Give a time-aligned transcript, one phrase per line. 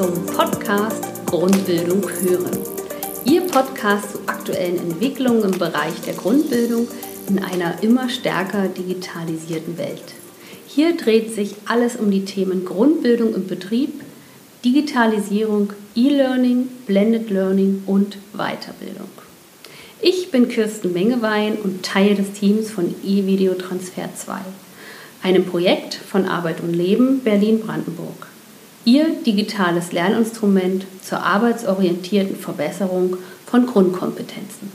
[0.00, 2.58] zum Podcast Grundbildung hören.
[3.26, 6.88] Ihr Podcast zu aktuellen Entwicklungen im Bereich der Grundbildung
[7.28, 10.14] in einer immer stärker digitalisierten Welt.
[10.66, 13.92] Hier dreht sich alles um die Themen Grundbildung im Betrieb,
[14.64, 19.10] Digitalisierung, E-Learning, Blended Learning und Weiterbildung.
[20.00, 24.38] Ich bin Kirsten Mengewein und Teil des Teams von E-Video Transfer 2,
[25.22, 28.29] einem Projekt von Arbeit und Leben Berlin-Brandenburg.
[28.84, 34.72] Ihr digitales Lerninstrument zur arbeitsorientierten Verbesserung von Grundkompetenzen.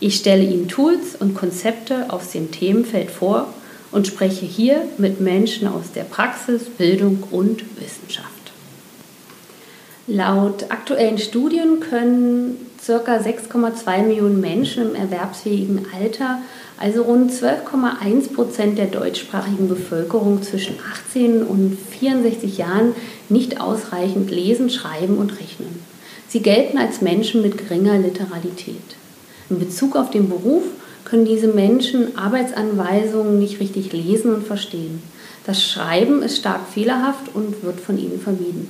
[0.00, 3.52] Ich stelle Ihnen Tools und Konzepte aus dem Themenfeld vor
[3.90, 8.28] und spreche hier mit Menschen aus der Praxis, Bildung und Wissenschaft.
[10.06, 13.16] Laut aktuellen Studien können ca.
[13.16, 16.38] 6,2 Millionen Menschen im erwerbsfähigen Alter,
[16.78, 20.76] also rund 12,1 Prozent der deutschsprachigen Bevölkerung zwischen
[21.08, 22.94] 18 und 64 Jahren,
[23.28, 25.82] nicht ausreichend lesen, schreiben und rechnen.
[26.28, 28.96] Sie gelten als Menschen mit geringer Literalität.
[29.50, 30.62] In Bezug auf den Beruf
[31.04, 35.02] können diese Menschen Arbeitsanweisungen nicht richtig lesen und verstehen.
[35.46, 38.68] Das Schreiben ist stark fehlerhaft und wird von ihnen vermieden.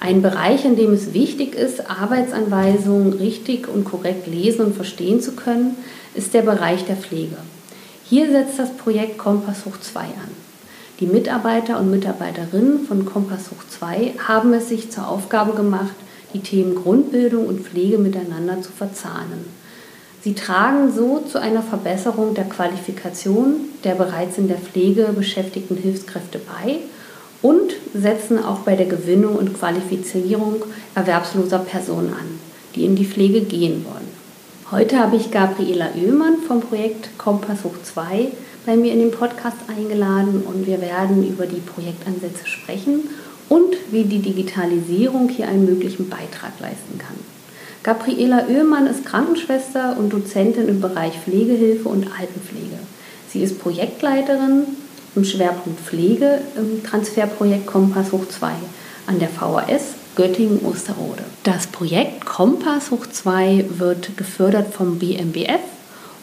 [0.00, 5.32] Ein Bereich, in dem es wichtig ist, Arbeitsanweisungen richtig und korrekt lesen und verstehen zu
[5.32, 5.76] können,
[6.14, 7.36] ist der Bereich der Pflege.
[8.04, 10.48] Hier setzt das Projekt Kompass hoch 2 an.
[11.00, 15.94] Die Mitarbeiter und Mitarbeiterinnen von Kompass hoch 2 haben es sich zur Aufgabe gemacht,
[16.32, 19.46] die Themen Grundbildung und Pflege miteinander zu verzahnen.
[20.22, 26.38] Sie tragen so zu einer Verbesserung der Qualifikation der bereits in der Pflege beschäftigten Hilfskräfte
[26.38, 26.78] bei
[27.42, 30.62] und setzen auch bei der Gewinnung und Qualifizierung
[30.94, 32.40] erwerbsloser Personen an,
[32.74, 34.08] die in die Pflege gehen wollen.
[34.70, 38.28] Heute habe ich Gabriela Oehlmann vom Projekt Kompass hoch 2
[38.66, 43.08] bei mir in den Podcast eingeladen und wir werden über die Projektansätze sprechen
[43.48, 47.16] und wie die Digitalisierung hier einen möglichen Beitrag leisten kann.
[47.82, 52.78] Gabriela Oehlmann ist Krankenschwester und Dozentin im Bereich Pflegehilfe und Altenpflege.
[53.30, 54.64] Sie ist Projektleiterin
[55.14, 58.52] im Schwerpunkt Pflege im Transferprojekt Kompass hoch 2
[59.06, 61.24] an der VHS Göttingen-Osterode.
[61.44, 65.60] Das Projekt Kompass hoch 2 wird gefördert vom BMBF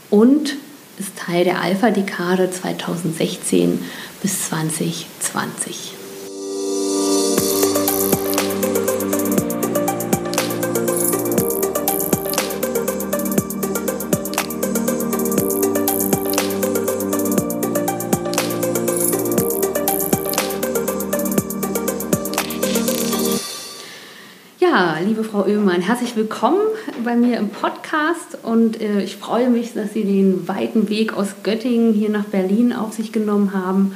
[0.09, 0.55] und
[0.97, 3.79] ist Teil der Alpha-Dekade 2016
[4.21, 6.04] bis 2020.
[25.35, 26.61] Frau Oehmann, herzlich willkommen
[27.03, 31.35] bei mir im Podcast und äh, ich freue mich, dass Sie den weiten Weg aus
[31.43, 33.93] Göttingen hier nach Berlin auf sich genommen haben.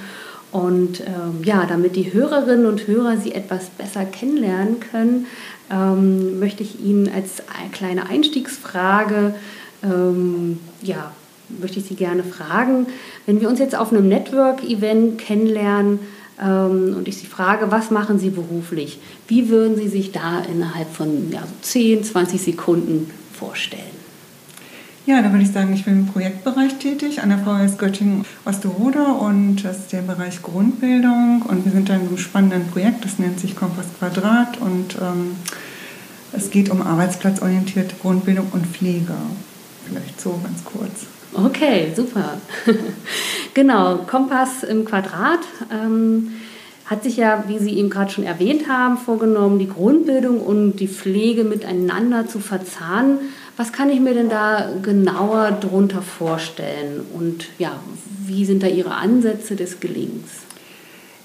[0.51, 5.27] Und ähm, ja, damit die Hörerinnen und Hörer Sie etwas besser kennenlernen können,
[5.72, 9.33] ähm, möchte ich Ihnen als kleine Einstiegsfrage,
[9.81, 11.13] ähm, ja,
[11.47, 12.85] möchte ich Sie gerne fragen,
[13.25, 16.00] wenn wir uns jetzt auf einem Network-Event kennenlernen,
[16.41, 19.00] und ich Sie frage, was machen Sie beruflich?
[19.27, 24.00] Wie würden Sie sich da innerhalb von ja, 10, 20 Sekunden vorstellen?
[25.05, 29.03] Ja, da würde ich sagen, ich bin im Projektbereich tätig an der VHS Göttingen Osterode
[29.03, 33.17] und das ist der Bereich Grundbildung und wir sind da in einem spannenden Projekt, das
[33.17, 35.35] nennt sich Kompass Quadrat und ähm,
[36.31, 39.16] es geht um arbeitsplatzorientierte Grundbildung und Pflege.
[39.88, 41.07] Vielleicht so ganz kurz.
[41.34, 42.38] Okay, super.
[43.53, 45.40] genau, Kompass im Quadrat
[45.72, 46.34] ähm,
[46.85, 50.88] hat sich ja, wie Sie eben gerade schon erwähnt haben, vorgenommen, die Grundbildung und die
[50.88, 53.19] Pflege miteinander zu verzahnen.
[53.57, 57.01] Was kann ich mir denn da genauer darunter vorstellen?
[57.13, 57.73] Und ja,
[58.25, 60.29] wie sind da Ihre Ansätze des Gelingens?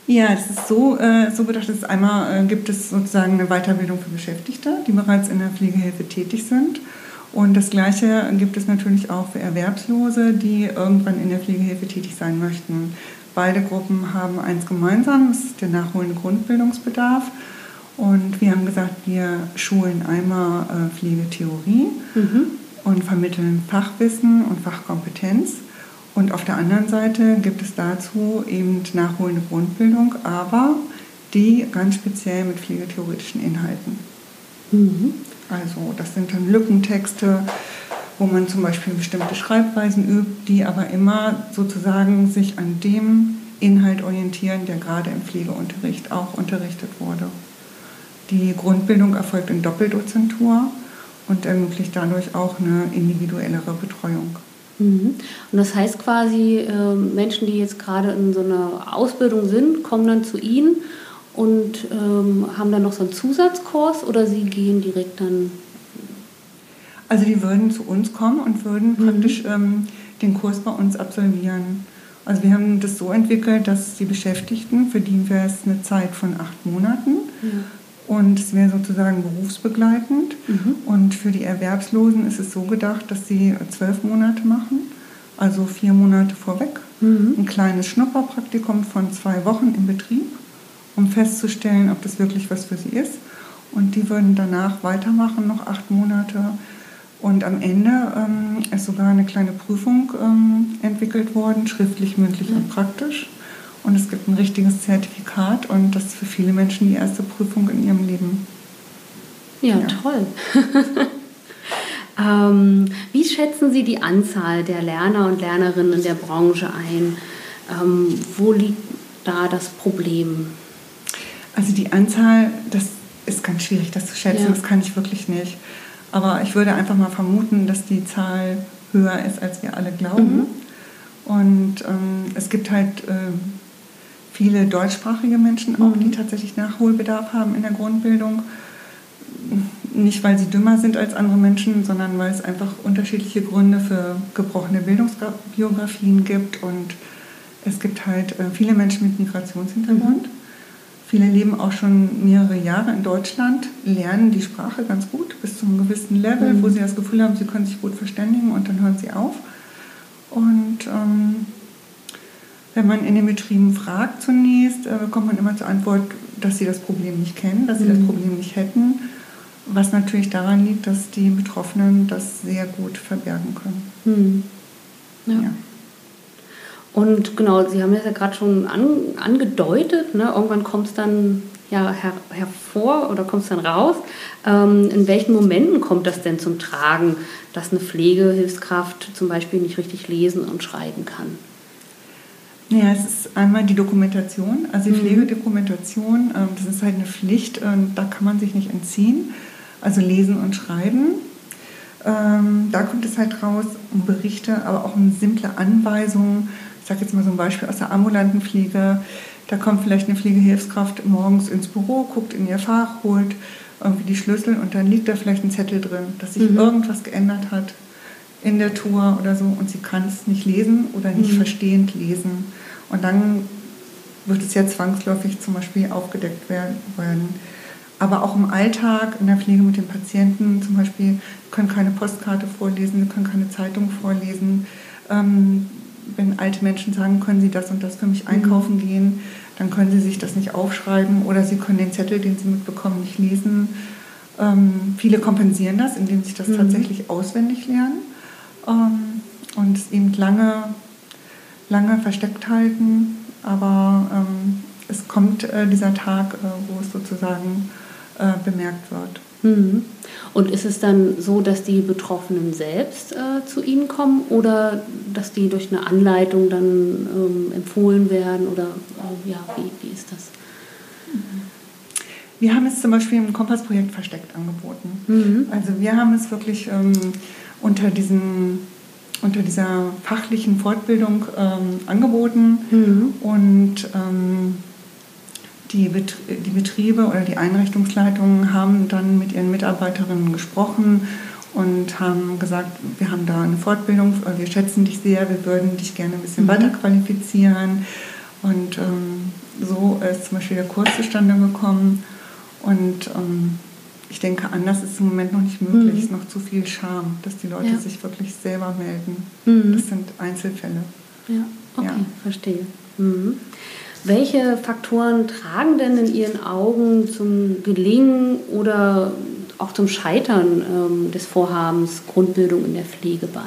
[0.07, 3.99] Ja, es ist so, äh, so gedacht, dass einmal äh, gibt es sozusagen eine Weiterbildung
[3.99, 6.81] für Beschäftigte, die bereits in der Pflegehilfe tätig sind.
[7.35, 12.15] Und das Gleiche gibt es natürlich auch für Erwerbslose, die irgendwann in der Pflegehilfe tätig
[12.17, 12.95] sein möchten.
[13.35, 17.25] Beide Gruppen haben eins gemeinsam, das ist der nachholende Grundbildungsbedarf.
[17.97, 22.47] Und wir haben gesagt, wir schulen einmal äh, Pflegetheorie mhm.
[22.85, 25.55] und vermitteln Fachwissen und Fachkompetenz.
[26.15, 30.77] Und auf der anderen Seite gibt es dazu eben nachholende Grundbildung, aber
[31.35, 33.99] die ganz speziell mit pflegetheoretischen Inhalten.
[34.71, 35.15] Mhm.
[35.49, 37.41] Also das sind dann Lückentexte,
[38.19, 44.03] wo man zum Beispiel bestimmte Schreibweisen übt, die aber immer sozusagen sich an dem Inhalt
[44.03, 47.27] orientieren, der gerade im Pflegeunterricht auch unterrichtet wurde.
[48.31, 50.71] Die Grundbildung erfolgt in Doppeldozentur
[51.29, 54.37] und ermöglicht dadurch auch eine individuellere Betreuung.
[54.79, 55.15] Mhm.
[55.53, 60.07] Und das heißt quasi, ähm, Menschen, die jetzt gerade in so einer Ausbildung sind, kommen
[60.07, 60.77] dann zu Ihnen
[61.35, 65.51] und ähm, haben dann noch so einen Zusatzkurs oder Sie gehen direkt dann?
[67.09, 69.05] Also die würden zu uns kommen und würden mhm.
[69.05, 69.87] praktisch ähm,
[70.23, 71.85] den Kurs bei uns absolvieren.
[72.25, 76.15] Also wir haben das so entwickelt, dass die Beschäftigten, für die wäre es eine Zeit
[76.15, 78.17] von acht Monaten ja.
[78.17, 80.37] und es wäre sozusagen berufsbegleitend.
[80.49, 80.77] Mhm.
[80.87, 84.91] Und für die Erwerbslosen ist es so gedacht, dass sie zwölf Monate machen,
[85.37, 87.35] also vier Monate vorweg, mhm.
[87.39, 90.33] ein kleines Schnupperpraktikum von zwei Wochen im Betrieb,
[90.97, 93.15] um festzustellen, ob das wirklich was für sie ist.
[93.73, 96.55] Und die würden danach weitermachen, noch acht Monate
[97.25, 102.69] und am Ende ähm, ist sogar eine kleine Prüfung ähm, entwickelt worden, schriftlich, mündlich und
[102.69, 103.31] praktisch.
[103.83, 107.71] Und es gibt ein richtiges Zertifikat und das ist für viele Menschen die erste Prüfung
[107.71, 108.47] in ihrem Leben.
[109.63, 109.87] Ja, ja.
[109.87, 110.27] toll.
[112.19, 117.17] ähm, wie schätzen Sie die Anzahl der Lerner und Lernerinnen in der Branche ein?
[117.71, 118.83] Ähm, wo liegt
[119.25, 120.49] da das Problem?
[121.57, 122.85] Also die Anzahl, das
[123.27, 124.51] ist ganz schwierig, das zu schätzen, ja.
[124.51, 125.57] das kann ich wirklich nicht.
[126.13, 128.59] Aber ich würde einfach mal vermuten, dass die Zahl
[128.93, 130.37] höher ist, als wir alle glauben.
[130.37, 130.47] Mhm.
[131.25, 133.33] Und ähm, es gibt halt äh,
[134.33, 136.01] viele deutschsprachige Menschen auch, mhm.
[136.01, 138.43] die tatsächlich Nachholbedarf haben in der Grundbildung.
[139.93, 144.17] Nicht, weil sie dümmer sind als andere Menschen, sondern weil es einfach unterschiedliche Gründe für
[144.35, 146.63] gebrochene Bildungsbiografien gibt.
[146.63, 146.95] Und
[147.65, 150.25] es gibt halt äh, viele Menschen mit Migrationshintergrund.
[150.25, 150.34] Mhm.
[151.07, 155.67] Viele leben auch schon mehrere Jahre in Deutschland, lernen die Sprache ganz gut bis zu
[155.67, 156.63] einem gewissen Level, mhm.
[156.63, 159.35] wo sie das Gefühl haben, sie können sich gut verständigen und dann hören sie auf.
[160.31, 161.47] Und ähm,
[162.75, 166.11] wenn man in den Betrieben fragt zunächst, äh, bekommt man immer zur Antwort,
[166.41, 167.89] dass sie das Problem nicht kennen, dass sie mhm.
[167.91, 168.95] das Problem nicht hätten.
[169.67, 173.83] Was natürlich daran liegt, dass die Betroffenen das sehr gut verbergen können.
[174.05, 174.43] Mhm.
[175.27, 175.43] ja.
[175.43, 175.51] ja.
[176.95, 178.87] Und genau, Sie haben das ja gerade schon an,
[179.17, 180.33] angedeutet, ne?
[180.35, 183.97] irgendwann kommt es dann ja, her, hervor oder kommt es dann raus.
[184.47, 187.17] Ähm, in welchen Momenten kommt das denn zum Tragen,
[187.53, 191.39] dass eine Pflegehilfskraft zum Beispiel nicht richtig lesen und schreiben kann?
[192.69, 195.01] Ja, es ist einmal die Dokumentation, also die mhm.
[195.01, 199.35] Pflegedokumentation, ähm, das ist halt eine Pflicht, ähm, da kann man sich nicht entziehen.
[199.81, 201.17] Also lesen und schreiben.
[202.07, 206.49] Ähm, da kommt es halt raus, um Berichte, aber auch um simple Anweisungen,
[206.85, 209.01] ich sage jetzt mal so ein Beispiel aus der ambulanten Pflege,
[209.49, 213.35] da kommt vielleicht eine Pflegehilfskraft morgens ins Büro, guckt in ihr Fach, holt
[213.83, 216.59] irgendwie die Schlüssel und dann liegt da vielleicht ein Zettel drin, dass sich mhm.
[216.59, 217.73] irgendwas geändert hat
[218.43, 221.37] in der Tour oder so und sie kann es nicht lesen oder nicht mhm.
[221.37, 222.53] verstehend lesen.
[222.91, 223.49] Und dann
[224.27, 227.29] wird es ja zwangsläufig zum Beispiel aufgedeckt werden.
[227.99, 231.19] Aber auch im Alltag, in der Pflege mit den Patienten zum Beispiel,
[231.51, 234.67] können keine Postkarte vorlesen, können keine Zeitung vorlesen.
[235.09, 235.67] Ähm,
[236.17, 238.31] wenn alte Menschen sagen, können Sie das und das für mich mhm.
[238.31, 239.21] einkaufen gehen,
[239.59, 243.01] dann können Sie sich das nicht aufschreiben oder Sie können den Zettel, den Sie mitbekommen,
[243.01, 243.69] nicht lesen.
[244.39, 246.57] Ähm, viele kompensieren das, indem sie das mhm.
[246.57, 247.99] tatsächlich auswendig lernen
[248.67, 249.21] ähm,
[249.57, 250.65] und es eben lange,
[251.69, 253.19] lange versteckt halten.
[253.43, 257.71] Aber ähm, es kommt äh, dieser Tag, äh, wo es sozusagen
[258.19, 259.21] äh, bemerkt wird.
[259.43, 259.85] Mhm.
[260.35, 264.83] Und ist es dann so, dass die Betroffenen selbst äh, zu Ihnen kommen oder
[265.13, 266.67] dass die durch eine Anleitung dann
[267.15, 270.31] ähm, empfohlen werden oder äh, ja, wie, wie ist das?
[272.41, 275.05] Wir haben es zum Beispiel im Kompassprojekt versteckt angeboten.
[275.07, 275.47] Mhm.
[275.51, 276.93] Also wir haben es wirklich ähm,
[277.63, 278.59] unter, diesen,
[279.23, 283.15] unter dieser fachlichen Fortbildung ähm, angeboten mhm.
[283.21, 283.89] und
[285.75, 291.09] die, die Betriebe oder die Einrichtungsleitungen haben dann mit ihren Mitarbeiterinnen gesprochen
[291.53, 295.95] und haben gesagt, wir haben da eine Fortbildung, wir schätzen dich sehr, wir würden dich
[295.95, 296.49] gerne ein bisschen mhm.
[296.49, 297.87] weiter qualifizieren.
[298.43, 302.03] Und ähm, so ist zum Beispiel der Kurs zustande gekommen.
[302.63, 303.59] Und ähm,
[304.11, 305.93] ich denke, anders ist im Moment noch nicht möglich.
[305.93, 305.99] Mhm.
[305.99, 307.79] Es ist noch zu viel Scham, dass die Leute ja.
[307.79, 309.17] sich wirklich selber melden.
[309.45, 309.73] Mhm.
[309.75, 310.83] Das sind Einzelfälle.
[311.29, 311.97] Ja, okay, ja.
[312.23, 312.67] verstehe.
[312.99, 313.39] Mhm.
[314.05, 319.13] Welche Faktoren tragen denn in Ihren Augen zum Gelingen oder
[319.57, 323.41] auch zum Scheitern ähm, des Vorhabens Grundbildung in der Pflege bei?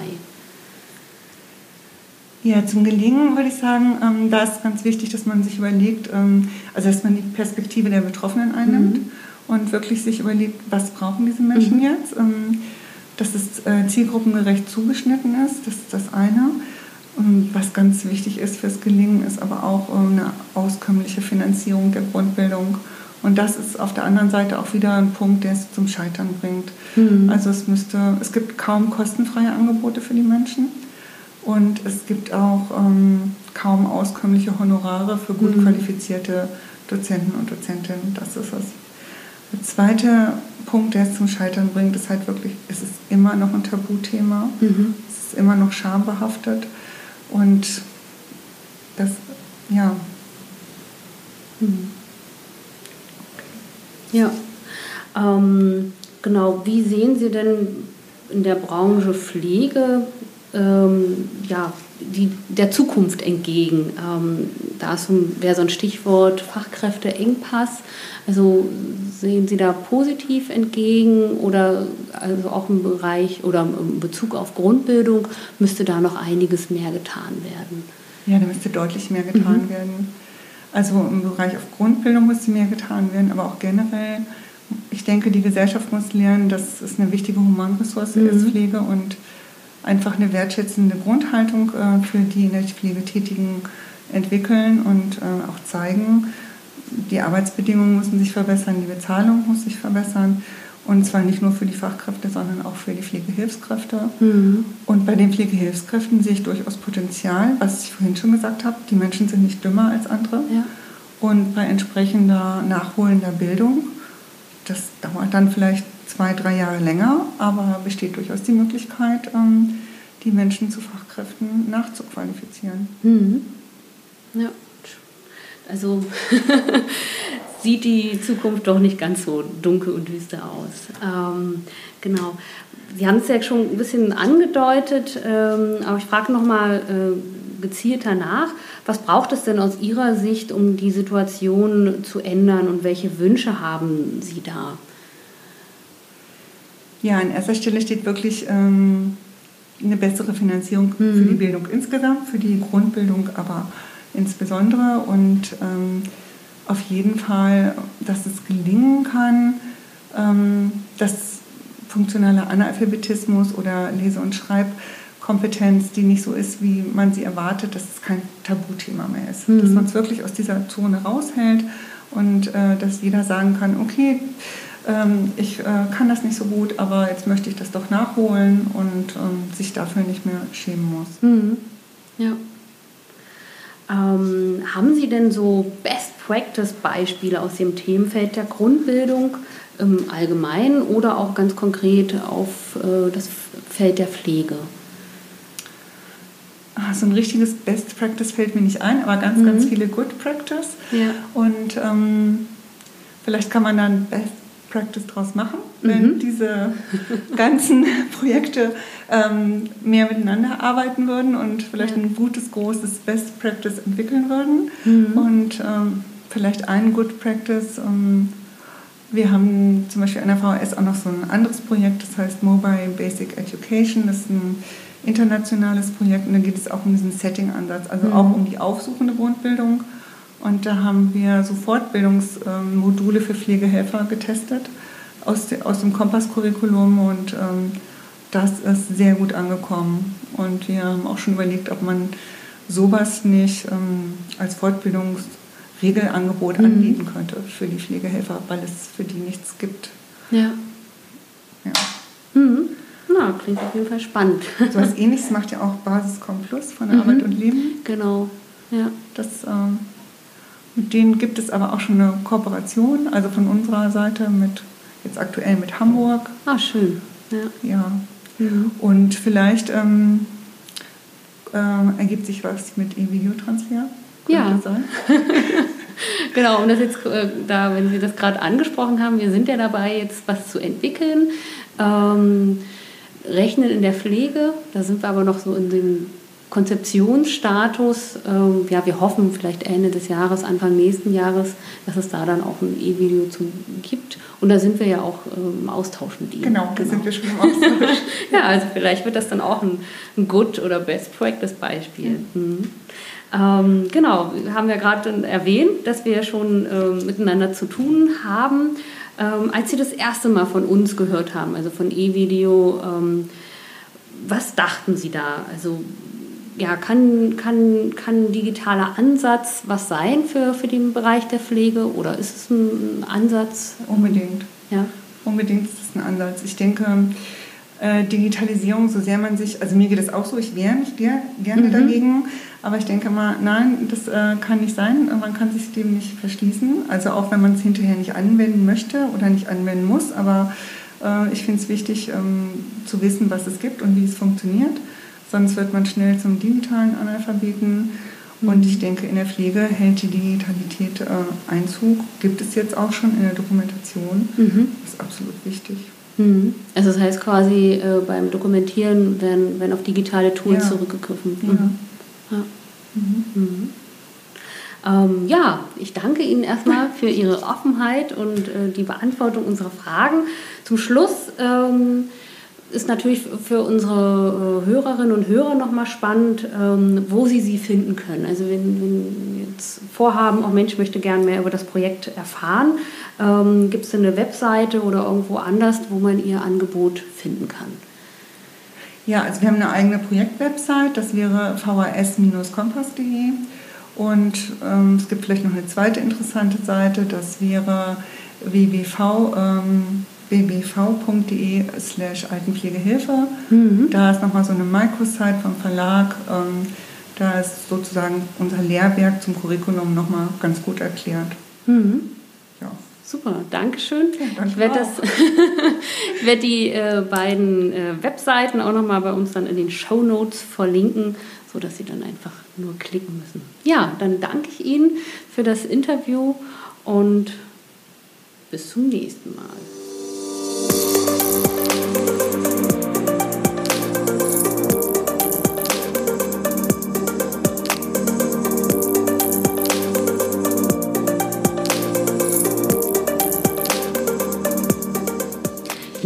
[2.43, 6.09] Ja, zum Gelingen würde ich sagen, ähm, da ist ganz wichtig, dass man sich überlegt,
[6.11, 9.11] ähm, also dass man die Perspektive der Betroffenen einnimmt mhm.
[9.47, 11.83] und wirklich sich überlegt, was brauchen diese Menschen mhm.
[11.83, 12.61] jetzt, ähm,
[13.17, 16.51] dass es äh, zielgruppengerecht zugeschnitten ist, das ist das eine.
[17.17, 22.03] Und was ganz wichtig ist fürs Gelingen, ist aber auch ähm, eine auskömmliche Finanzierung der
[22.03, 22.77] Grundbildung.
[23.24, 26.29] Und das ist auf der anderen Seite auch wieder ein Punkt, der es zum Scheitern
[26.39, 26.71] bringt.
[26.95, 27.29] Mhm.
[27.29, 30.67] Also es müsste, es gibt kaum kostenfreie Angebote für die Menschen
[31.41, 35.63] und es gibt auch ähm, kaum auskömmliche Honorare für gut mhm.
[35.63, 36.47] qualifizierte
[36.88, 38.15] Dozenten und Dozentinnen.
[38.19, 38.65] Das ist es.
[39.53, 40.33] Der zweite
[40.65, 44.50] Punkt, der es zum Scheitern bringt, ist halt wirklich, es ist immer noch ein Tabuthema.
[44.59, 44.93] Mhm.
[45.09, 46.67] Es ist immer noch schambehaftet.
[47.29, 47.81] Und
[48.96, 49.10] das,
[49.69, 49.96] ja.
[51.60, 51.91] Mhm.
[54.12, 54.31] Ja.
[55.15, 57.88] Ähm, genau, wie sehen Sie denn
[58.29, 60.07] in der Branche Pflege
[60.53, 63.91] ähm, ja, die, der Zukunft entgegen?
[63.97, 64.49] Ähm,
[64.79, 64.97] da
[65.39, 67.79] wäre so ein Stichwort Fachkräfteengpass.
[68.27, 68.69] Also
[69.19, 75.27] sehen Sie da positiv entgegen oder also auch im Bereich oder im Bezug auf Grundbildung
[75.59, 77.83] müsste da noch einiges mehr getan werden?
[78.25, 79.69] Ja, da müsste deutlich mehr getan mhm.
[79.69, 80.13] werden.
[80.73, 84.21] Also im Bereich auf Grundbildung müsste mehr getan werden, aber auch generell.
[84.91, 88.27] Ich denke, die Gesellschaft muss lernen, dass es eine wichtige Humanressource mhm.
[88.27, 89.15] ist, Pflege und
[89.88, 93.62] einfach eine wertschätzende Grundhaltung äh, für die in der Pflege Tätigen
[94.13, 96.34] entwickeln und äh, auch zeigen.
[97.10, 100.44] Die Arbeitsbedingungen müssen sich verbessern, die Bezahlung muss sich verbessern.
[100.86, 104.10] Und zwar nicht nur für die Fachkräfte, sondern auch für die Pflegehilfskräfte.
[104.22, 104.63] Mhm.
[104.86, 108.77] Und bei den Pflegehilfskräften sehe ich durchaus Potenzial, was ich vorhin schon gesagt habe.
[108.89, 110.44] Die Menschen sind nicht dümmer als andere.
[110.53, 110.63] Ja.
[111.20, 113.79] Und bei entsprechender nachholender Bildung,
[114.65, 119.75] das dauert dann vielleicht zwei, drei Jahre länger, aber besteht durchaus die Möglichkeit, ähm,
[120.23, 122.87] die Menschen zu Fachkräften nachzuqualifizieren.
[123.03, 123.45] Mhm.
[124.33, 124.49] Ja,
[125.69, 126.03] also
[127.63, 130.95] sieht die Zukunft doch nicht ganz so dunkel und düster aus.
[131.03, 131.63] Ähm,
[132.01, 132.37] genau.
[132.95, 138.15] Sie haben es ja schon ein bisschen angedeutet, ähm, aber ich frage nochmal äh, gezielter
[138.15, 138.49] nach.
[138.85, 143.59] Was braucht es denn aus Ihrer Sicht, um die Situation zu ändern und welche Wünsche
[143.59, 144.77] haben Sie da?
[147.01, 149.17] Ja, an erster Stelle steht wirklich ähm,
[149.83, 151.13] eine bessere Finanzierung mhm.
[151.13, 153.67] für die Bildung insgesamt, für die Grundbildung aber
[154.13, 156.03] insbesondere und ähm,
[156.67, 159.55] auf jeden Fall, dass es gelingen kann,
[160.17, 161.39] ähm, dass
[161.87, 167.83] funktionaler Analphabetismus oder Lese- und Schreibkompetenz, die nicht so ist, wie man sie erwartet, dass
[167.83, 169.47] es kein Tabuthema mehr ist.
[169.47, 169.61] Mhm.
[169.61, 171.63] Dass man es wirklich aus dieser Zone raushält
[172.11, 174.19] und äh, dass jeder sagen kann, okay,
[174.88, 178.67] ähm, ich äh, kann das nicht so gut, aber jetzt möchte ich das doch nachholen
[178.74, 181.08] und ähm, sich dafür nicht mehr schämen muss.
[181.22, 181.58] Mhm.
[182.17, 182.32] Ja.
[183.89, 189.38] Ähm, haben Sie denn so Best-Practice-Beispiele aus dem Themenfeld der Grundbildung
[189.79, 193.29] im Allgemeinen oder auch ganz konkret auf äh, das
[193.70, 194.56] Feld der Pflege?
[196.75, 199.46] Ah, so ein richtiges Best Practice fällt mir nicht ein, aber ganz, mhm.
[199.46, 200.75] ganz viele Good Practice.
[200.91, 201.12] Ja.
[201.34, 202.48] Und ähm,
[203.25, 206.19] vielleicht kann man dann Best Practice draus machen, wenn mhm.
[206.19, 206.74] diese
[207.36, 207.86] ganzen
[208.19, 208.75] Projekte
[209.09, 214.71] ähm, mehr miteinander arbeiten würden und vielleicht ein gutes, großes Best Practice entwickeln würden.
[214.86, 215.17] Mhm.
[215.17, 217.77] Und ähm, vielleicht ein Good Practice.
[217.77, 218.29] Ähm,
[219.12, 222.43] wir haben zum Beispiel an der VHS auch noch so ein anderes Projekt, das heißt
[222.43, 224.05] Mobile Basic Education.
[224.07, 224.62] Das ist ein
[225.05, 228.13] internationales Projekt und da geht es auch um diesen Setting-Ansatz, also mhm.
[228.13, 229.81] auch um die aufsuchende Grundbildung
[230.39, 234.70] und da haben wir so Fortbildungsmodule für Pflegehelfer getestet
[235.25, 237.72] aus, aus dem Kompass-Curriculum und ähm,
[238.32, 240.15] das ist sehr gut angekommen.
[240.34, 242.10] Und wir haben auch schon überlegt, ob man
[242.70, 246.65] sowas nicht ähm, als Fortbildungsregelangebot mhm.
[246.65, 249.89] anbieten könnte für die Pflegehelfer, weil es für die nichts gibt.
[250.32, 250.51] Ja.
[251.63, 251.72] ja.
[252.34, 252.70] Mhm.
[253.10, 254.44] Na, klingt auf jeden Fall spannend.
[254.72, 257.03] So was ähnliches macht ja auch Basiscom Plus von der mhm.
[257.03, 257.79] Arbeit und Leben.
[257.84, 258.29] Genau.
[258.70, 258.91] Ja.
[259.13, 259.79] Das ähm,
[260.77, 264.62] mit denen gibt es aber auch schon eine Kooperation, also von unserer Seite mit
[265.03, 266.29] jetzt aktuell mit Hamburg.
[266.46, 267.01] Ah, schön.
[267.31, 267.69] Ja.
[267.69, 267.91] ja.
[268.38, 268.72] Mhm.
[268.79, 270.27] Und vielleicht ähm,
[271.53, 273.89] äh, ergibt sich was mit E-Video-Transfer.
[274.27, 274.60] Ja.
[276.34, 279.57] genau, und das jetzt, äh, da, wenn Sie das gerade angesprochen haben, wir sind ja
[279.57, 281.29] dabei, jetzt was zu entwickeln.
[281.79, 282.60] Ähm,
[283.25, 286.05] rechnen in der Pflege, da sind wir aber noch so in den
[286.49, 292.25] Konzeptionsstatus, äh, ja, wir hoffen vielleicht Ende des Jahres, Anfang nächsten Jahres, dass es da
[292.25, 293.51] dann auch ein E-Video zu
[293.81, 294.17] gibt.
[294.39, 296.43] Und da sind wir ja auch äh, im Austausch mit Ihnen.
[296.43, 296.89] Genau, da genau.
[296.89, 297.97] sind wir schon im Austausch.
[298.31, 299.79] ja, also vielleicht wird das dann auch ein,
[300.15, 302.19] ein Good oder Best Practice Beispiel.
[302.33, 302.41] Mhm.
[302.41, 302.71] Mhm.
[303.33, 308.77] Ähm, genau, haben wir gerade erwähnt, dass wir schon äh, miteinander zu tun haben.
[309.19, 313.29] Ähm, als Sie das erste Mal von uns gehört haben, also von E-Video, ähm,
[314.27, 315.45] was dachten Sie da?
[315.51, 315.81] Also
[316.57, 322.17] ja, kann, kann, kann digitaler Ansatz was sein für, für den Bereich der Pflege oder
[322.17, 323.75] ist es ein Ansatz?
[323.87, 324.43] Unbedingt.
[324.69, 324.85] Ja.
[325.23, 326.41] Unbedingt ist es ein Ansatz.
[326.43, 326.85] Ich denke,
[327.79, 330.95] äh, Digitalisierung, so sehr man sich, also mir geht es auch so, ich wehre mich
[330.95, 331.71] gerne mhm.
[331.71, 332.25] dagegen,
[332.63, 336.19] aber ich denke mal, nein, das äh, kann nicht sein, man kann sich dem nicht
[336.19, 340.53] verschließen, also auch wenn man es hinterher nicht anwenden möchte oder nicht anwenden muss, aber
[341.03, 342.49] äh, ich finde es wichtig ähm,
[342.87, 344.75] zu wissen, was es gibt und wie es funktioniert,
[345.31, 347.91] sonst wird man schnell zum digitalen Analphabeten.
[348.41, 351.05] Und ich denke, in der Pflege hält die Digitalität äh,
[351.51, 351.98] Einzug.
[352.19, 354.29] Gibt es jetzt auch schon in der Dokumentation.
[354.38, 354.67] Mhm.
[354.84, 355.77] Das ist absolut wichtig.
[356.17, 356.53] Mhm.
[356.75, 360.69] Also das heißt quasi äh, beim Dokumentieren werden, werden auf digitale Tools ja.
[360.69, 361.38] zurückgegriffen.
[361.41, 361.53] Ja.
[361.53, 361.79] Mhm.
[362.29, 362.38] Ja.
[362.93, 363.25] Mhm.
[363.34, 363.69] mhm.
[364.86, 370.27] Ähm, ja, ich danke Ihnen erstmal für Ihre Offenheit und äh, die Beantwortung unserer Fragen.
[370.63, 372.05] Zum Schluss ähm,
[372.71, 377.95] ist natürlich für unsere äh, Hörerinnen und Hörer nochmal spannend, ähm, wo sie sie finden
[377.95, 378.25] können.
[378.25, 382.79] Also wenn, wenn jetzt vorhaben, auch Mensch möchte gerne mehr über das Projekt erfahren,
[383.19, 387.71] ähm, gibt es eine Webseite oder irgendwo anders, wo man ihr Angebot finden kann?
[389.05, 393.31] Ja, also wir haben eine eigene Projektwebsite, das wäre vas-kompass.de
[393.95, 397.95] und ähm, es gibt vielleicht noch eine zweite interessante Seite, das wäre
[398.43, 398.86] www.
[399.38, 403.27] Ähm, bbv.de slash Altenpflegehilfe.
[403.50, 403.89] Mhm.
[403.89, 406.15] Da ist nochmal so eine Microsite vom Verlag.
[406.29, 406.67] Ähm,
[407.17, 411.31] da ist sozusagen unser Lehrwerk zum Curriculum nochmal ganz gut erklärt.
[411.65, 412.12] Mhm.
[412.62, 412.72] Ja.
[413.03, 414.07] Super, Dankeschön.
[414.19, 414.79] Ja, danke ich werde
[416.24, 420.41] werd die äh, beiden äh, Webseiten auch nochmal bei uns dann in den Show Notes
[420.41, 421.15] verlinken,
[421.51, 423.41] sodass Sie dann einfach nur klicken müssen.
[423.63, 424.98] Ja, dann danke ich Ihnen
[425.34, 426.36] für das Interview
[426.84, 427.31] und
[428.51, 429.76] bis zum nächsten Mal.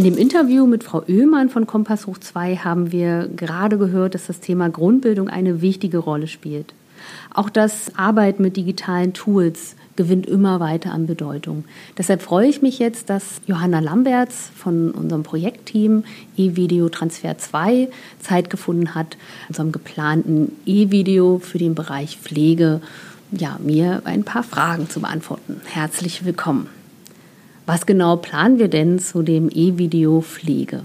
[0.02, 4.26] In dem Interview mit Frau Oehmann von Kompass Hoch 2 haben wir gerade gehört, dass
[4.26, 6.74] das Thema Grundbildung eine wichtige Rolle spielt.
[7.32, 11.66] Auch das Arbeiten mit digitalen Tools gewinnt immer weiter an Bedeutung.
[12.00, 16.04] Deshalb freue ich mich jetzt, dass Johanna Lamberts von unserem Projektteam
[16.36, 17.88] E-Video Transfer 2
[18.20, 19.18] Zeit gefunden hat,
[19.50, 22.82] unserem geplanten E-Video für den Bereich Pflege,
[23.32, 25.62] ja, mir ein paar Fragen zu beantworten.
[25.66, 26.81] Herzlich willkommen.
[27.72, 30.84] Was genau planen wir denn zu dem E-Video Pflege?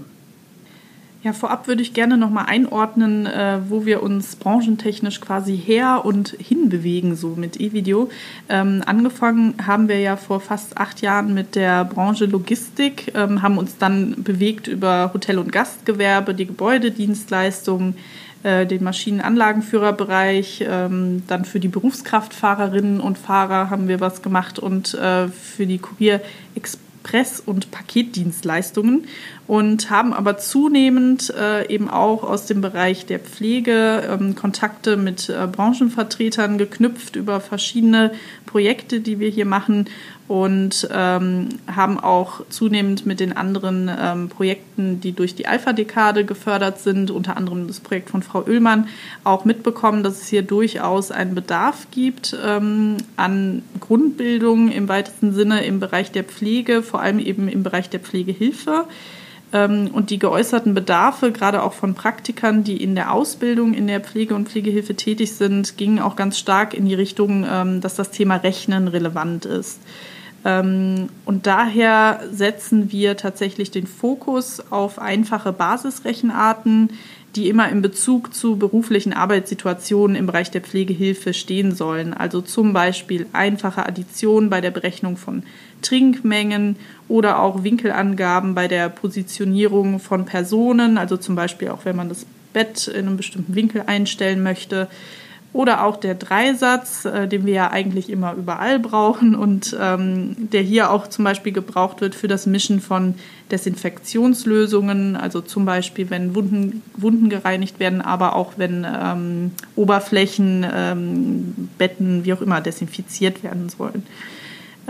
[1.23, 6.35] Ja, vorab würde ich gerne nochmal einordnen, äh, wo wir uns branchentechnisch quasi her und
[6.39, 8.09] hin bewegen, so mit E-Video.
[8.49, 13.57] Ähm, angefangen haben wir ja vor fast acht Jahren mit der Branche Logistik, ähm, haben
[13.57, 17.95] uns dann bewegt über Hotel- und Gastgewerbe, die Gebäudedienstleistungen,
[18.43, 24.93] äh, den Maschinenanlagenführerbereich, ähm, dann für die Berufskraftfahrerinnen und Fahrer haben wir was gemacht und
[24.93, 26.21] äh, für die Kurier
[27.07, 29.05] Express- und Paketdienstleistungen
[29.47, 35.29] und haben aber zunehmend äh, eben auch aus dem Bereich der Pflege ähm, Kontakte mit
[35.29, 38.11] äh, Branchenvertretern geknüpft über verschiedene
[38.45, 39.85] Projekte, die wir hier machen
[40.27, 46.79] und ähm, haben auch zunehmend mit den anderen ähm, Projekten, die durch die Alpha-Dekade gefördert
[46.79, 48.89] sind, unter anderem das Projekt von Frau Oehlmann,
[49.23, 55.63] auch mitbekommen, dass es hier durchaus einen Bedarf gibt ähm, an Grundbildung im weitesten Sinne
[55.63, 58.85] im Bereich der Pflege, vor allem eben im Bereich der Pflegehilfe.
[59.53, 64.01] Ähm, und die geäußerten Bedarfe, gerade auch von Praktikern, die in der Ausbildung in der
[64.01, 68.11] Pflege und Pflegehilfe tätig sind, gingen auch ganz stark in die Richtung, ähm, dass das
[68.11, 69.79] Thema Rechnen relevant ist.
[70.47, 76.91] Ähm, und daher setzen wir tatsächlich den Fokus auf einfache Basisrechenarten,
[77.35, 82.13] die immer in Bezug zu beruflichen Arbeitssituationen im Bereich der Pflegehilfe stehen sollen.
[82.13, 85.43] Also zum Beispiel einfache Addition bei der Berechnung von
[85.81, 86.77] Trinkmengen
[87.09, 92.25] oder auch Winkelangaben bei der Positionierung von Personen, also zum Beispiel auch wenn man das
[92.53, 94.87] Bett in einem bestimmten Winkel einstellen möchte.
[95.53, 100.61] Oder auch der Dreisatz, äh, den wir ja eigentlich immer überall brauchen und ähm, der
[100.61, 103.15] hier auch zum Beispiel gebraucht wird für das Mischen von
[103.51, 111.69] Desinfektionslösungen, also zum Beispiel, wenn Wunden, Wunden gereinigt werden, aber auch wenn ähm, Oberflächen, ähm,
[111.77, 114.03] Betten, wie auch immer, desinfiziert werden sollen.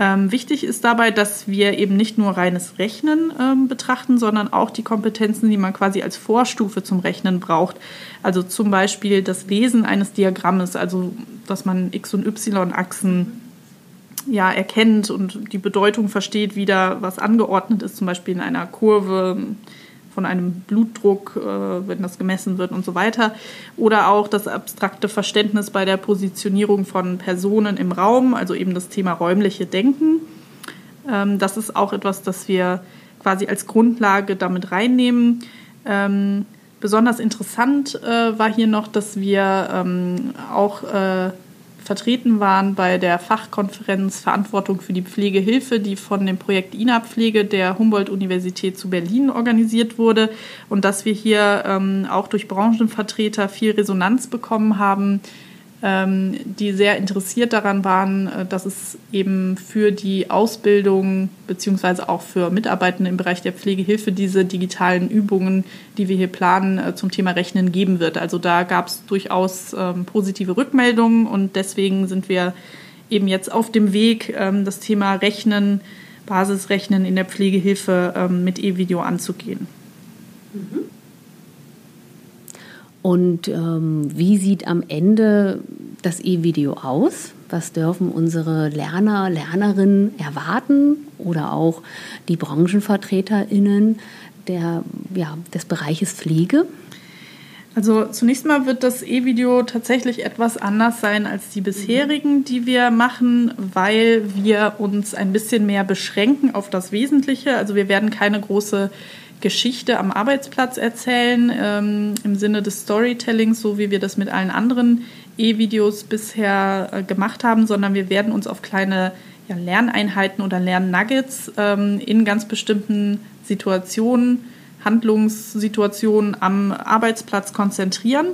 [0.00, 4.70] Ähm, wichtig ist dabei, dass wir eben nicht nur reines Rechnen ähm, betrachten, sondern auch
[4.70, 7.76] die Kompetenzen, die man quasi als Vorstufe zum Rechnen braucht.
[8.22, 11.12] Also zum Beispiel das Lesen eines Diagrammes, also
[11.46, 13.40] dass man X- und Y-Achsen
[14.30, 18.66] ja, erkennt und die Bedeutung versteht, wie da was angeordnet ist, zum Beispiel in einer
[18.66, 19.36] Kurve
[20.18, 23.36] von einem Blutdruck, äh, wenn das gemessen wird und so weiter.
[23.76, 28.88] Oder auch das abstrakte Verständnis bei der Positionierung von Personen im Raum, also eben das
[28.88, 30.22] Thema räumliche Denken.
[31.08, 32.80] Ähm, das ist auch etwas, das wir
[33.22, 35.44] quasi als Grundlage damit reinnehmen.
[35.86, 36.46] Ähm,
[36.80, 41.30] besonders interessant äh, war hier noch, dass wir ähm, auch äh,
[41.88, 47.78] vertreten waren bei der Fachkonferenz Verantwortung für die Pflegehilfe, die von dem Projekt INA-Pflege der
[47.78, 50.28] Humboldt-Universität zu Berlin organisiert wurde.
[50.68, 55.20] Und dass wir hier ähm, auch durch Branchenvertreter viel Resonanz bekommen haben
[55.80, 62.50] die sehr interessiert daran waren, äh, dass es eben für die Ausbildung beziehungsweise auch für
[62.50, 65.64] Mitarbeitende im Bereich der Pflegehilfe diese digitalen Übungen,
[65.96, 68.18] die wir hier planen, äh, zum Thema Rechnen geben wird.
[68.18, 72.54] Also da gab es durchaus ähm, positive Rückmeldungen und deswegen sind wir
[73.08, 75.80] eben jetzt auf dem Weg, ähm, das Thema Rechnen,
[76.26, 79.66] Basisrechnen in der Pflegehilfe mit E-Video anzugehen.
[80.52, 80.97] Mhm.
[83.02, 85.60] Und ähm, wie sieht am Ende
[86.02, 87.32] das E-Video aus?
[87.48, 91.82] Was dürfen unsere Lerner, Lernerinnen erwarten oder auch
[92.28, 93.98] die BranchenvertreterInnen
[94.48, 94.82] der,
[95.14, 96.66] ja, des Bereiches Pflege?
[97.74, 102.90] Also zunächst mal wird das E-Video tatsächlich etwas anders sein als die bisherigen, die wir
[102.90, 107.56] machen, weil wir uns ein bisschen mehr beschränken auf das Wesentliche.
[107.56, 108.90] Also wir werden keine große
[109.40, 114.50] Geschichte am Arbeitsplatz erzählen, ähm, im Sinne des Storytellings, so wie wir das mit allen
[114.50, 115.04] anderen
[115.36, 119.12] E-Videos bisher äh, gemacht haben, sondern wir werden uns auf kleine
[119.48, 124.44] ja, Lerneinheiten oder Lernnuggets ähm, in ganz bestimmten Situationen,
[124.84, 128.28] Handlungssituationen am Arbeitsplatz konzentrieren.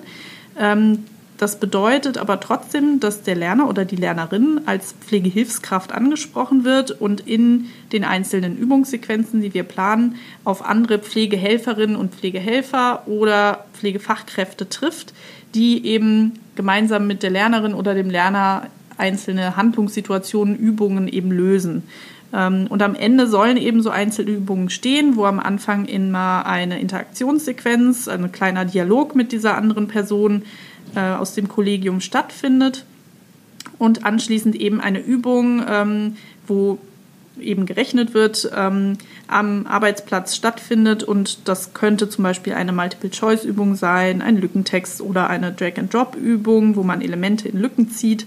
[0.58, 1.04] Ähm,
[1.36, 7.26] das bedeutet aber trotzdem, dass der Lerner oder die Lernerin als Pflegehilfskraft angesprochen wird und
[7.26, 15.12] in den einzelnen Übungssequenzen, die wir planen, auf andere Pflegehelferinnen und Pflegehelfer oder Pflegefachkräfte trifft,
[15.54, 21.82] die eben gemeinsam mit der Lernerin oder dem Lerner einzelne Handlungssituationen, Übungen eben lösen.
[22.32, 28.08] Ähm, und am Ende sollen eben so Einzelübungen stehen, wo am Anfang immer eine Interaktionssequenz,
[28.08, 30.42] ein kleiner Dialog mit dieser anderen Person
[30.94, 32.84] äh, aus dem Kollegium stattfindet
[33.78, 36.16] und anschließend eben eine Übung, ähm,
[36.46, 36.78] wo
[37.40, 44.22] eben gerechnet wird, ähm, am Arbeitsplatz stattfindet und das könnte zum Beispiel eine Multiple-Choice-Übung sein,
[44.22, 48.26] ein Lückentext oder eine Drag-and-Drop-Übung, wo man Elemente in Lücken zieht.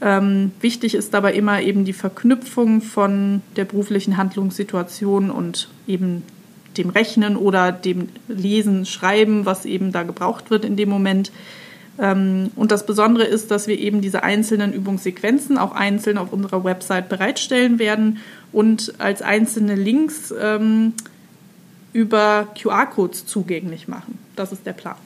[0.00, 6.22] Ähm, wichtig ist dabei immer eben die Verknüpfung von der beruflichen Handlungssituation und eben
[6.78, 11.30] dem Rechnen oder dem Lesen, Schreiben, was eben da gebraucht wird in dem Moment.
[12.00, 16.64] Ähm, und das Besondere ist, dass wir eben diese einzelnen Übungssequenzen auch einzeln auf unserer
[16.64, 18.18] Website bereitstellen werden
[18.52, 20.94] und als einzelne Links ähm,
[21.92, 24.18] über QR-Codes zugänglich machen.
[24.34, 24.96] Das ist der Plan.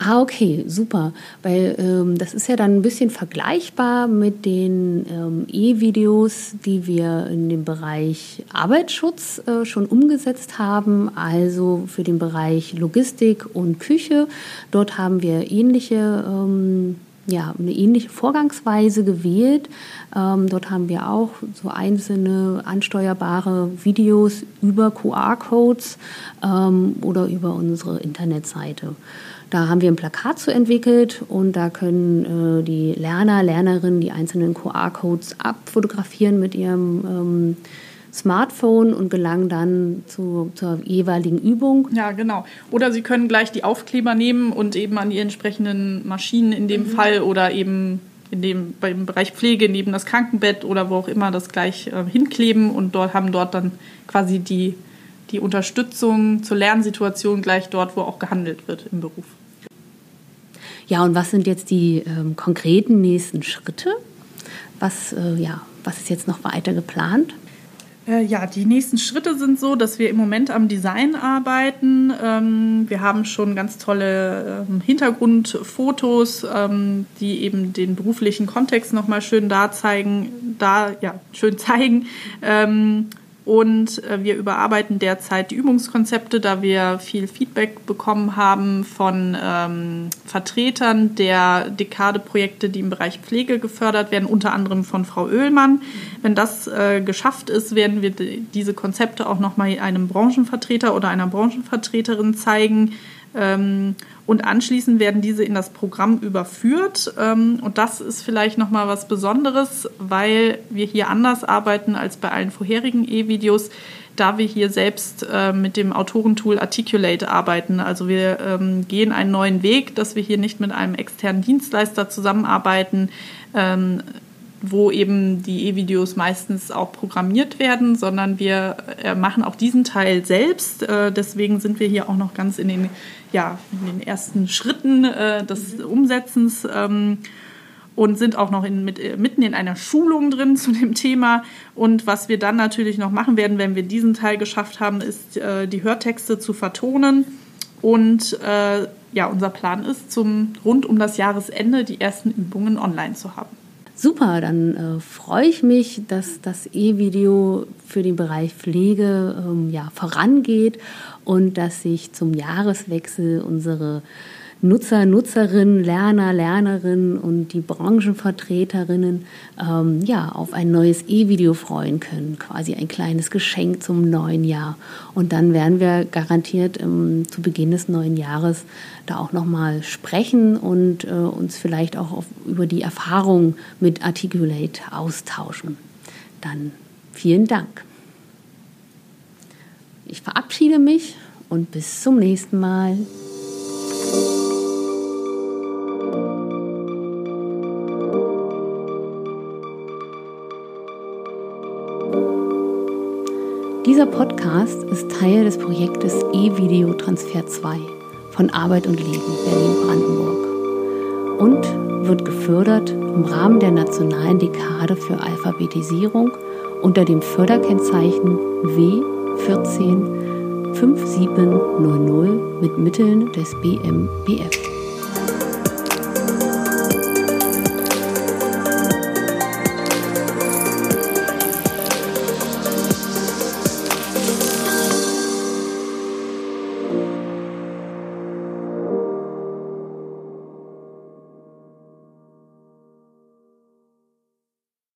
[0.00, 1.12] Ah, okay, super.
[1.42, 7.26] Weil ähm, das ist ja dann ein bisschen vergleichbar mit den ähm, E-Videos, die wir
[7.26, 14.28] in dem Bereich Arbeitsschutz äh, schon umgesetzt haben, also für den Bereich Logistik und Küche.
[14.70, 19.68] Dort haben wir ähnliche ähm, ja, eine ähnliche Vorgangsweise gewählt.
[20.16, 21.30] Ähm, dort haben wir auch
[21.60, 25.98] so einzelne ansteuerbare Videos über QR-Codes
[26.42, 28.94] ähm, oder über unsere Internetseite.
[29.50, 34.10] Da haben wir ein Plakat zu entwickelt und da können äh, die Lerner, Lernerinnen die
[34.10, 37.56] einzelnen QR-Codes abfotografieren mit ihrem ähm,
[38.12, 41.88] Smartphone und gelangen dann zu, zur jeweiligen Übung.
[41.92, 42.44] Ja, genau.
[42.70, 46.82] Oder Sie können gleich die Aufkleber nehmen und eben an die entsprechenden Maschinen in dem
[46.82, 46.90] mhm.
[46.90, 51.30] Fall oder eben in dem, beim Bereich Pflege neben das Krankenbett oder wo auch immer
[51.30, 53.72] das gleich äh, hinkleben und dort haben dort dann
[54.06, 54.74] quasi die,
[55.30, 59.24] die Unterstützung zur Lernsituation gleich dort, wo auch gehandelt wird im Beruf.
[60.86, 63.90] Ja, und was sind jetzt die ähm, konkreten nächsten Schritte?
[64.80, 67.34] Was, äh, ja, was ist jetzt noch weiter geplant?
[68.08, 72.10] Äh, ja, die nächsten Schritte sind so, dass wir im Moment am Design arbeiten.
[72.22, 79.20] Ähm, wir haben schon ganz tolle ähm, Hintergrundfotos, ähm, die eben den beruflichen Kontext nochmal
[79.20, 82.06] schön da zeigen, da ja schön zeigen.
[83.48, 90.10] Und äh, wir überarbeiten derzeit die Übungskonzepte, da wir viel Feedback bekommen haben von ähm,
[90.26, 95.80] Vertretern der Dekade-Projekte, die im Bereich Pflege gefördert werden, unter anderem von Frau Oehlmann.
[96.20, 101.26] Wenn das äh, geschafft ist, werden wir diese Konzepte auch nochmal einem Branchenvertreter oder einer
[101.26, 102.92] Branchenvertreterin zeigen.
[103.34, 103.94] Ähm,
[104.26, 107.14] und anschließend werden diese in das Programm überführt.
[107.18, 112.30] Ähm, und das ist vielleicht nochmal was Besonderes, weil wir hier anders arbeiten als bei
[112.30, 113.70] allen vorherigen E-Videos,
[114.16, 117.80] da wir hier selbst äh, mit dem Autorentool Articulate arbeiten.
[117.80, 122.10] Also wir ähm, gehen einen neuen Weg, dass wir hier nicht mit einem externen Dienstleister
[122.10, 123.10] zusammenarbeiten,
[124.60, 130.24] wo eben die E-Videos meistens auch programmiert werden, sondern wir äh, machen auch diesen Teil
[130.24, 130.82] selbst.
[130.82, 132.90] Äh, deswegen sind wir hier auch noch ganz in den,
[133.32, 137.18] ja, in den ersten Schritten äh, des Umsetzens ähm,
[137.94, 141.44] und sind auch noch in, mit, mitten in einer Schulung drin zu dem Thema.
[141.76, 145.36] Und was wir dann natürlich noch machen werden, wenn wir diesen Teil geschafft haben, ist
[145.36, 147.24] äh, die Hörtexte zu vertonen.
[147.80, 153.14] Und äh, ja, unser Plan ist, zum rund um das Jahresende die ersten Übungen online
[153.14, 153.56] zu haben.
[154.00, 159.90] Super, dann äh, freue ich mich, dass das E-Video für den Bereich Pflege ähm, ja,
[159.92, 160.78] vorangeht
[161.24, 164.02] und dass sich zum Jahreswechsel unsere
[164.60, 169.24] Nutzer, Nutzerinnen, Lerner, Lernerinnen und die Branchenvertreterinnen
[169.60, 172.38] ähm, ja, auf ein neues E-Video freuen können.
[172.40, 174.76] Quasi ein kleines Geschenk zum neuen Jahr.
[175.14, 178.64] Und dann werden wir garantiert ähm, zu Beginn des neuen Jahres
[179.06, 184.80] da auch nochmal sprechen und äh, uns vielleicht auch auf, über die Erfahrung mit Articulate
[184.90, 185.76] austauschen.
[186.40, 186.72] Dann
[187.12, 187.84] vielen Dank.
[190.04, 191.14] Ich verabschiede mich
[191.48, 192.96] und bis zum nächsten Mal.
[203.98, 207.80] Dieser Podcast ist Teil des Projektes E-Video Transfer 2
[208.30, 216.30] von Arbeit und Leben Berlin-Brandenburg und wird gefördert im Rahmen der Nationalen Dekade für Alphabetisierung
[216.80, 224.67] unter dem Förderkennzeichen W14 5700 mit Mitteln des BMBF.